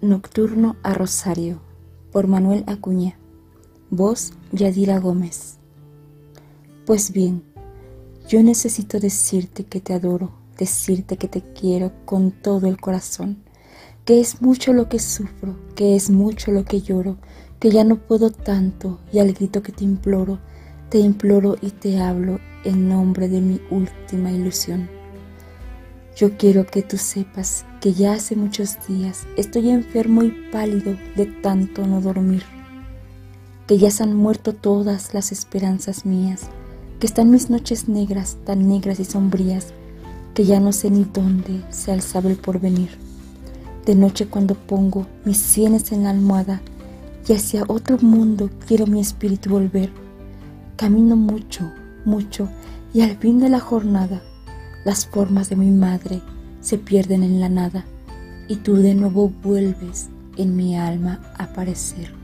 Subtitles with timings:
[0.00, 1.58] Nocturno a Rosario
[2.12, 3.18] por Manuel Acuña.
[3.90, 5.56] Voz Yadira Gómez.
[6.86, 7.42] Pues bien,
[8.28, 13.42] yo necesito decirte que te adoro, decirte que te quiero con todo el corazón,
[14.04, 17.16] que es mucho lo que sufro, que es mucho lo que lloro,
[17.58, 20.38] que ya no puedo tanto y al grito que te imploro,
[20.90, 24.97] te imploro y te hablo en nombre de mi última ilusión.
[26.18, 31.26] Yo quiero que tú sepas que ya hace muchos días estoy enfermo y pálido de
[31.26, 32.42] tanto no dormir,
[33.68, 36.48] que ya se han muerto todas las esperanzas mías,
[36.98, 39.68] que están mis noches negras, tan negras y sombrías,
[40.34, 42.90] que ya no sé ni dónde se alzaba el porvenir.
[43.86, 46.62] De noche cuando pongo mis sienes en la almohada
[47.28, 49.92] y hacia otro mundo quiero mi espíritu volver,
[50.74, 51.70] camino mucho,
[52.04, 52.48] mucho
[52.92, 54.20] y al fin de la jornada
[54.88, 56.22] las formas de mi madre
[56.62, 57.84] se pierden en la nada
[58.48, 60.08] y tú de nuevo vuelves
[60.38, 62.14] en mi alma a aparecer.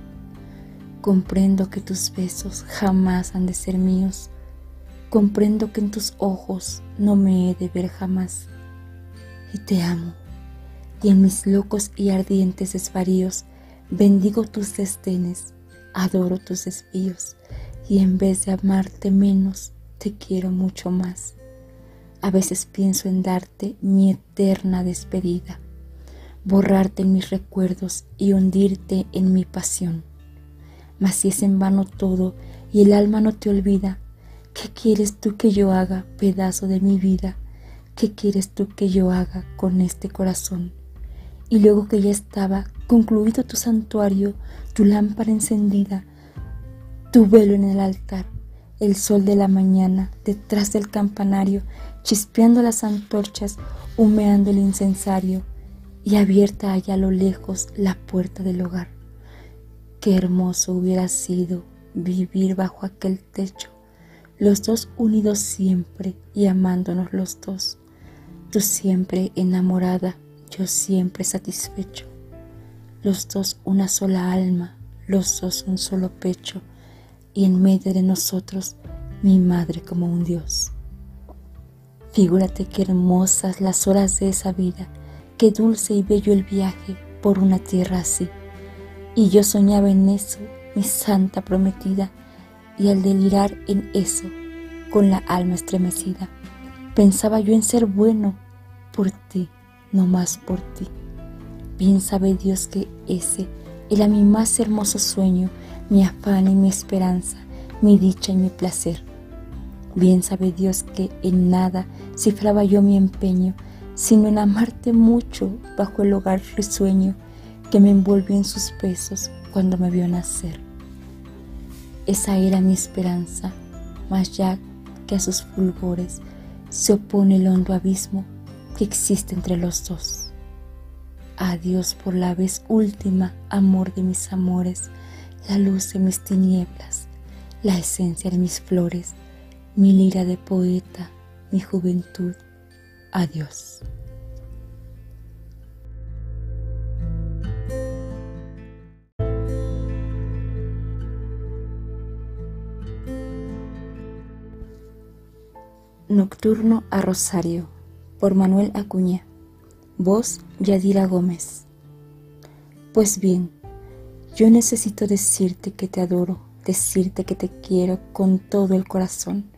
[1.02, 4.30] Comprendo que tus besos jamás han de ser míos.
[5.10, 8.46] Comprendo que en tus ojos no me he de ver jamás.
[9.52, 10.14] Y te amo.
[11.02, 13.44] Y en mis locos y ardientes desvaríos
[13.90, 15.52] bendigo tus destenes,
[15.92, 17.36] adoro tus desvíos.
[17.90, 21.34] Y en vez de amarte menos, te quiero mucho más.
[22.24, 25.60] A veces pienso en darte mi eterna despedida,
[26.46, 30.04] borrarte en mis recuerdos y hundirte en mi pasión.
[30.98, 32.34] Mas si es en vano todo
[32.72, 33.98] y el alma no te olvida,
[34.54, 37.36] ¿qué quieres tú que yo haga, pedazo de mi vida?
[37.94, 40.72] ¿Qué quieres tú que yo haga con este corazón?
[41.50, 44.32] Y luego que ya estaba concluido tu santuario,
[44.72, 46.06] tu lámpara encendida,
[47.12, 48.24] tu velo en el altar,
[48.80, 51.60] el sol de la mañana detrás del campanario,
[52.04, 53.56] chispeando las antorchas,
[53.96, 55.42] humeando el incensario
[56.04, 58.88] y abierta allá a lo lejos la puerta del hogar.
[60.00, 61.64] Qué hermoso hubiera sido
[61.94, 63.70] vivir bajo aquel techo,
[64.38, 67.78] los dos unidos siempre y amándonos los dos,
[68.50, 70.16] tú siempre enamorada,
[70.50, 72.06] yo siempre satisfecho,
[73.02, 74.76] los dos una sola alma,
[75.06, 76.60] los dos un solo pecho,
[77.32, 78.76] y en medio de nosotros
[79.22, 80.73] mi madre como un Dios.
[82.14, 84.86] Figúrate qué hermosas las horas de esa vida,
[85.36, 88.28] qué dulce y bello el viaje por una tierra así.
[89.16, 90.38] Y yo soñaba en eso,
[90.76, 92.12] mi santa prometida,
[92.78, 94.28] y al delirar en eso,
[94.92, 96.28] con la alma estremecida,
[96.94, 98.36] pensaba yo en ser bueno
[98.92, 99.48] por ti,
[99.90, 100.86] no más por ti.
[101.78, 103.48] Bien sabe Dios que ese
[103.90, 105.50] era mi más hermoso sueño,
[105.90, 107.38] mi afán y mi esperanza,
[107.82, 109.02] mi dicha y mi placer.
[109.94, 113.54] Bien sabe Dios que en nada cifraba yo mi empeño,
[113.94, 117.14] sino en amarte mucho bajo el hogar risueño
[117.70, 120.60] que me envolvió en sus besos cuando me vio nacer.
[122.06, 123.52] Esa era mi esperanza,
[124.10, 124.58] mas ya
[125.06, 126.20] que a sus fulgores
[126.70, 128.24] se opone el hondo abismo
[128.76, 130.30] que existe entre los dos.
[131.36, 134.90] Adiós por la vez última, amor de mis amores,
[135.48, 137.06] la luz de mis tinieblas,
[137.62, 139.14] la esencia de mis flores,
[139.76, 141.10] mi lira de poeta,
[141.50, 142.34] mi juventud,
[143.10, 143.80] adiós.
[156.08, 157.66] Nocturno a Rosario
[158.20, 159.26] por Manuel Acuña.
[159.98, 161.66] Voz Yadira Gómez.
[162.92, 163.50] Pues bien,
[164.36, 169.53] yo necesito decirte que te adoro, decirte que te quiero con todo el corazón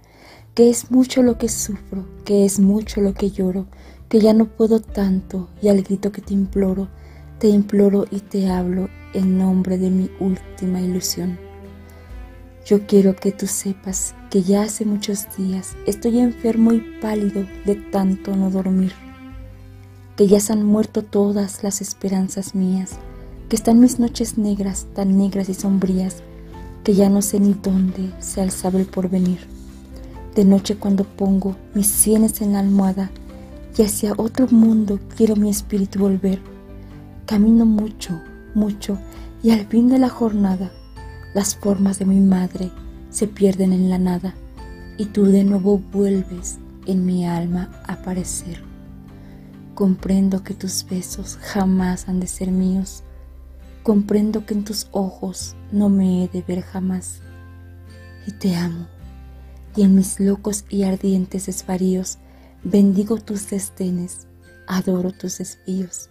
[0.56, 3.66] que es mucho lo que sufro, que es mucho lo que lloro,
[4.08, 6.88] que ya no puedo tanto y al grito que te imploro,
[7.38, 11.38] te imploro y te hablo en nombre de mi última ilusión.
[12.64, 17.74] Yo quiero que tú sepas que ya hace muchos días estoy enfermo y pálido de
[17.74, 18.94] tanto no dormir,
[20.16, 22.92] que ya se han muerto todas las esperanzas mías,
[23.50, 26.22] que están mis noches negras, tan negras y sombrías,
[26.82, 29.55] que ya no sé ni dónde se alzaba el porvenir
[30.36, 33.10] de noche cuando pongo mis sienes en la almohada
[33.76, 36.40] y hacia otro mundo quiero mi espíritu volver.
[37.24, 38.20] Camino mucho,
[38.54, 38.98] mucho
[39.42, 40.70] y al fin de la jornada
[41.34, 42.70] las formas de mi madre
[43.08, 44.34] se pierden en la nada
[44.98, 48.62] y tú de nuevo vuelves en mi alma a aparecer.
[49.74, 53.04] Comprendo que tus besos jamás han de ser míos.
[53.82, 57.20] Comprendo que en tus ojos no me he de ver jamás.
[58.26, 58.86] Y te amo
[59.76, 62.18] y en mis locos y ardientes desvaríos
[62.64, 64.26] bendigo tus destenes,
[64.66, 66.08] adoro tus desvíos,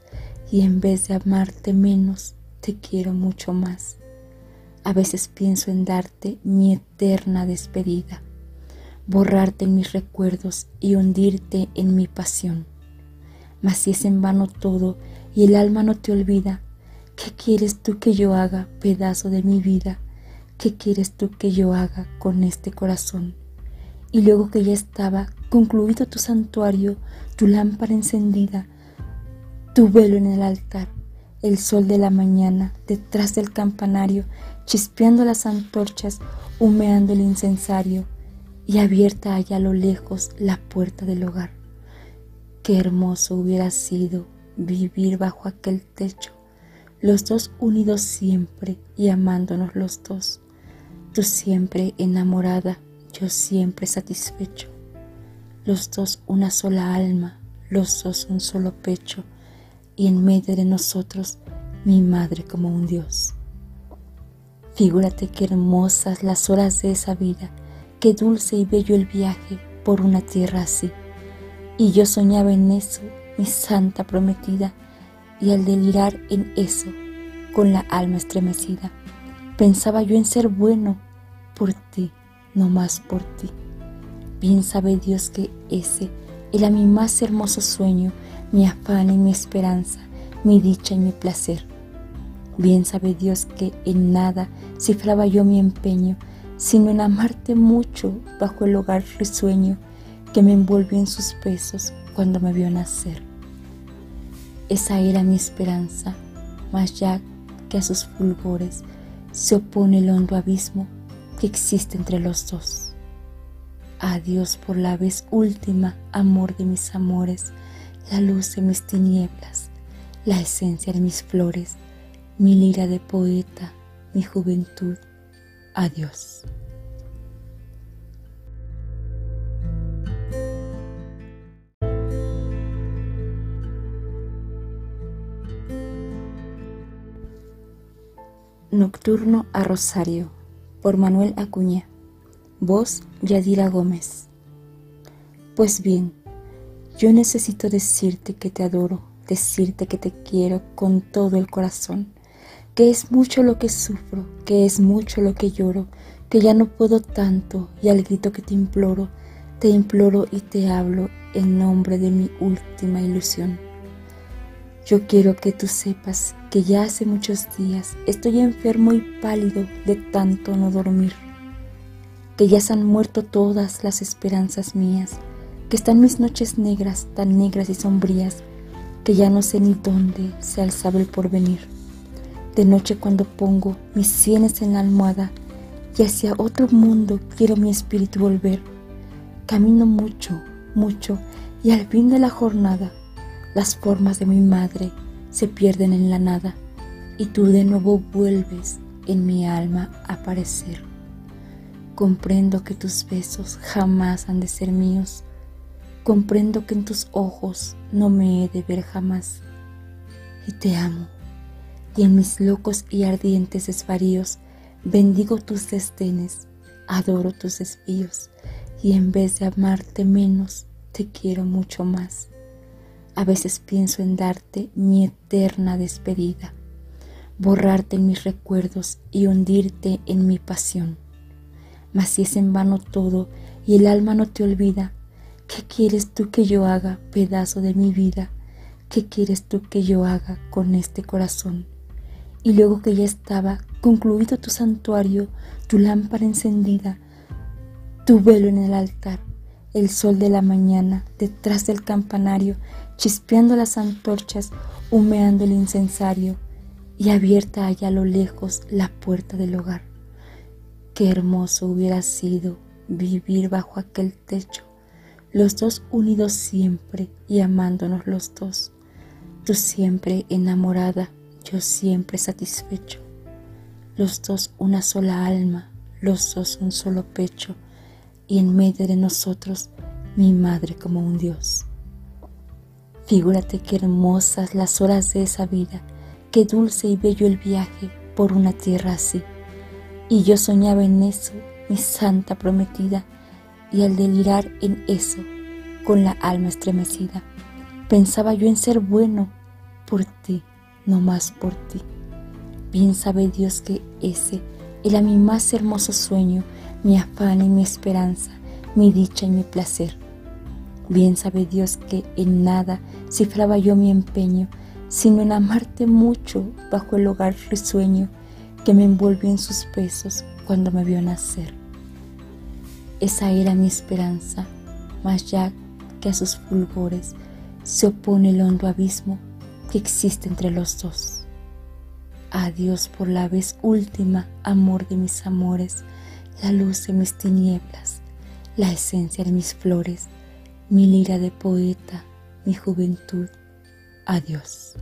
[0.51, 3.97] y en vez de amarte menos, te quiero mucho más.
[4.83, 8.21] A veces pienso en darte mi eterna despedida,
[9.07, 12.67] borrarte en mis recuerdos y hundirte en mi pasión.
[13.62, 14.97] Mas si es en vano todo
[15.33, 16.62] y el alma no te olvida,
[17.15, 20.00] ¿qué quieres tú que yo haga, pedazo de mi vida?
[20.59, 23.44] ¿Qué quieres tú que yo haga con este corazón?
[24.15, 26.95] Y luego que ya estaba concluido tu santuario,
[27.35, 28.65] tu lámpara encendida,
[29.73, 30.88] tu velo en el altar,
[31.41, 34.23] el sol de la mañana detrás del campanario,
[34.63, 36.21] chispeando las antorchas,
[36.59, 38.06] humeando el incensario,
[38.65, 41.51] y abierta allá a lo lejos la puerta del hogar.
[42.63, 46.31] Qué hermoso hubiera sido vivir bajo aquel techo,
[47.01, 50.39] los dos unidos siempre y amándonos los dos,
[51.12, 52.79] tú siempre enamorada,
[53.19, 54.67] yo siempre satisfecho,
[55.63, 57.39] los dos una sola alma,
[57.69, 59.23] los dos un solo pecho,
[59.95, 61.38] y en medio de nosotros
[61.85, 63.33] mi madre como un Dios.
[64.75, 67.51] Figúrate qué hermosas las horas de esa vida,
[68.01, 70.91] qué dulce y bello el viaje por una tierra así.
[71.77, 73.01] Y yo soñaba en eso,
[73.38, 74.73] mi santa prometida,
[75.39, 76.88] y al delirar en eso,
[77.53, 78.91] con la alma estremecida,
[79.57, 80.97] pensaba yo en ser bueno
[81.56, 82.12] por ti,
[82.55, 83.49] no más por ti.
[84.41, 86.09] Bien sabe Dios que ese
[86.51, 88.11] era mi más hermoso sueño,
[88.51, 89.99] mi afán y mi esperanza,
[90.43, 91.65] mi dicha y mi placer.
[92.57, 94.47] Bien sabe Dios que en nada
[94.79, 96.15] cifraba yo mi empeño,
[96.57, 99.77] sino en amarte mucho bajo el hogar risueño
[100.33, 103.21] que me envolvió en sus besos cuando me vio nacer.
[104.69, 106.15] Esa era mi esperanza,
[106.71, 107.19] mas ya
[107.69, 108.83] que a sus fulgores
[109.31, 110.87] se opone el hondo abismo
[111.45, 112.94] existe entre los dos.
[114.00, 117.53] Adiós por la vez última, amor de mis amores,
[118.12, 119.69] la luz de mis tinieblas,
[120.25, 121.75] la esencia de mis flores,
[122.38, 123.71] mi lira de poeta,
[124.13, 124.97] mi juventud.
[125.74, 126.44] Adiós.
[138.71, 140.34] Nocturno a Rosario
[140.85, 141.89] por Manuel Acuña.
[142.59, 144.27] Voz Yadira Gómez.
[145.55, 146.13] Pues bien,
[146.99, 152.13] yo necesito decirte que te adoro, decirte que te quiero con todo el corazón,
[152.75, 155.87] que es mucho lo que sufro, que es mucho lo que lloro,
[156.29, 159.09] que ya no puedo tanto y al grito que te imploro,
[159.57, 163.64] te imploro y te hablo en nombre de mi última ilusión.
[164.85, 169.95] Yo quiero que tú sepas que ya hace muchos días estoy enfermo y pálido de
[169.95, 171.13] tanto no dormir,
[172.37, 175.13] que ya se han muerto todas las esperanzas mías,
[175.69, 178.43] que están mis noches negras, tan negras y sombrías,
[179.03, 181.61] que ya no sé ni dónde se alzaba el porvenir.
[182.55, 185.31] De noche cuando pongo mis sienes en la almohada
[185.97, 188.61] y hacia otro mundo quiero mi espíritu volver,
[189.47, 190.39] camino mucho,
[190.75, 191.17] mucho
[191.63, 192.91] y al fin de la jornada
[193.55, 194.91] las formas de mi madre
[195.31, 196.53] se pierden en la nada
[197.17, 200.83] y tú de nuevo vuelves en mi alma a aparecer.
[201.95, 205.23] Comprendo que tus besos jamás han de ser míos,
[206.05, 209.41] Comprendo que en tus ojos no me he de ver jamás.
[210.47, 211.07] Y te amo.
[211.97, 214.38] Y en mis locos y ardientes desvaríos
[214.83, 216.47] bendigo tus desdenes,
[216.88, 218.29] adoro tus desvíos.
[218.83, 222.27] Y en vez de amarte menos, te quiero mucho más.
[223.15, 226.53] A veces pienso en darte mi eterna despedida,
[227.38, 230.98] borrarte mis recuerdos y hundirte en mi pasión.
[231.93, 233.29] Mas si es en vano todo
[233.65, 234.91] y el alma no te olvida,
[235.48, 238.31] ¿Qué quieres tú que yo haga, pedazo de mi vida?
[238.89, 241.67] ¿Qué quieres tú que yo haga con este corazón?
[242.41, 245.27] Y luego que ya estaba concluido tu santuario,
[245.67, 246.98] tu lámpara encendida,
[248.05, 249.19] tu velo en el altar,
[249.75, 252.55] el sol de la mañana detrás del campanario,
[252.98, 254.51] chispeando las antorchas,
[254.89, 256.38] humeando el incensario,
[256.98, 259.84] y abierta allá a lo lejos la puerta del hogar.
[260.96, 264.63] Qué hermoso hubiera sido vivir bajo aquel techo
[265.36, 268.72] los dos unidos siempre y amándonos los dos,
[269.44, 271.10] tú siempre enamorada,
[271.44, 273.01] yo siempre satisfecho,
[273.98, 277.58] los dos una sola alma, los dos un solo pecho,
[278.27, 279.70] y en medio de nosotros
[280.15, 281.65] mi madre como un Dios.
[283.05, 285.82] Figúrate qué hermosas las horas de esa vida,
[286.32, 289.22] qué dulce y bello el viaje por una tierra así.
[290.10, 291.34] Y yo soñaba en eso,
[291.70, 293.05] mi santa prometida,
[293.72, 295.17] y al delirar en eso,
[295.86, 297.24] con la alma estremecida,
[297.89, 299.29] pensaba yo en ser bueno
[299.86, 300.44] por ti,
[300.86, 301.82] no más por ti.
[302.72, 304.41] Bien sabe Dios que ese
[304.84, 306.44] era mi más hermoso sueño,
[306.86, 308.30] mi afán y mi esperanza,
[308.75, 309.98] mi dicha y mi placer.
[310.88, 312.80] Bien sabe Dios que en nada
[313.12, 314.48] cifraba yo mi empeño,
[314.88, 318.08] sino en amarte mucho bajo el hogar risueño
[318.63, 321.56] que me envolvió en sus besos cuando me vio nacer.
[323.00, 324.46] Esa era mi esperanza,
[325.04, 325.51] mas ya
[326.01, 327.15] que a sus fulgores
[327.63, 329.18] se opone el hondo abismo
[329.72, 331.24] que existe entre los dos.
[332.30, 335.84] Adiós por la vez última, amor de mis amores,
[336.44, 338.01] la luz de mis tinieblas,
[338.58, 340.08] la esencia de mis flores,
[340.70, 342.04] mi lira de poeta,
[342.46, 343.27] mi juventud.
[344.06, 344.75] Adiós.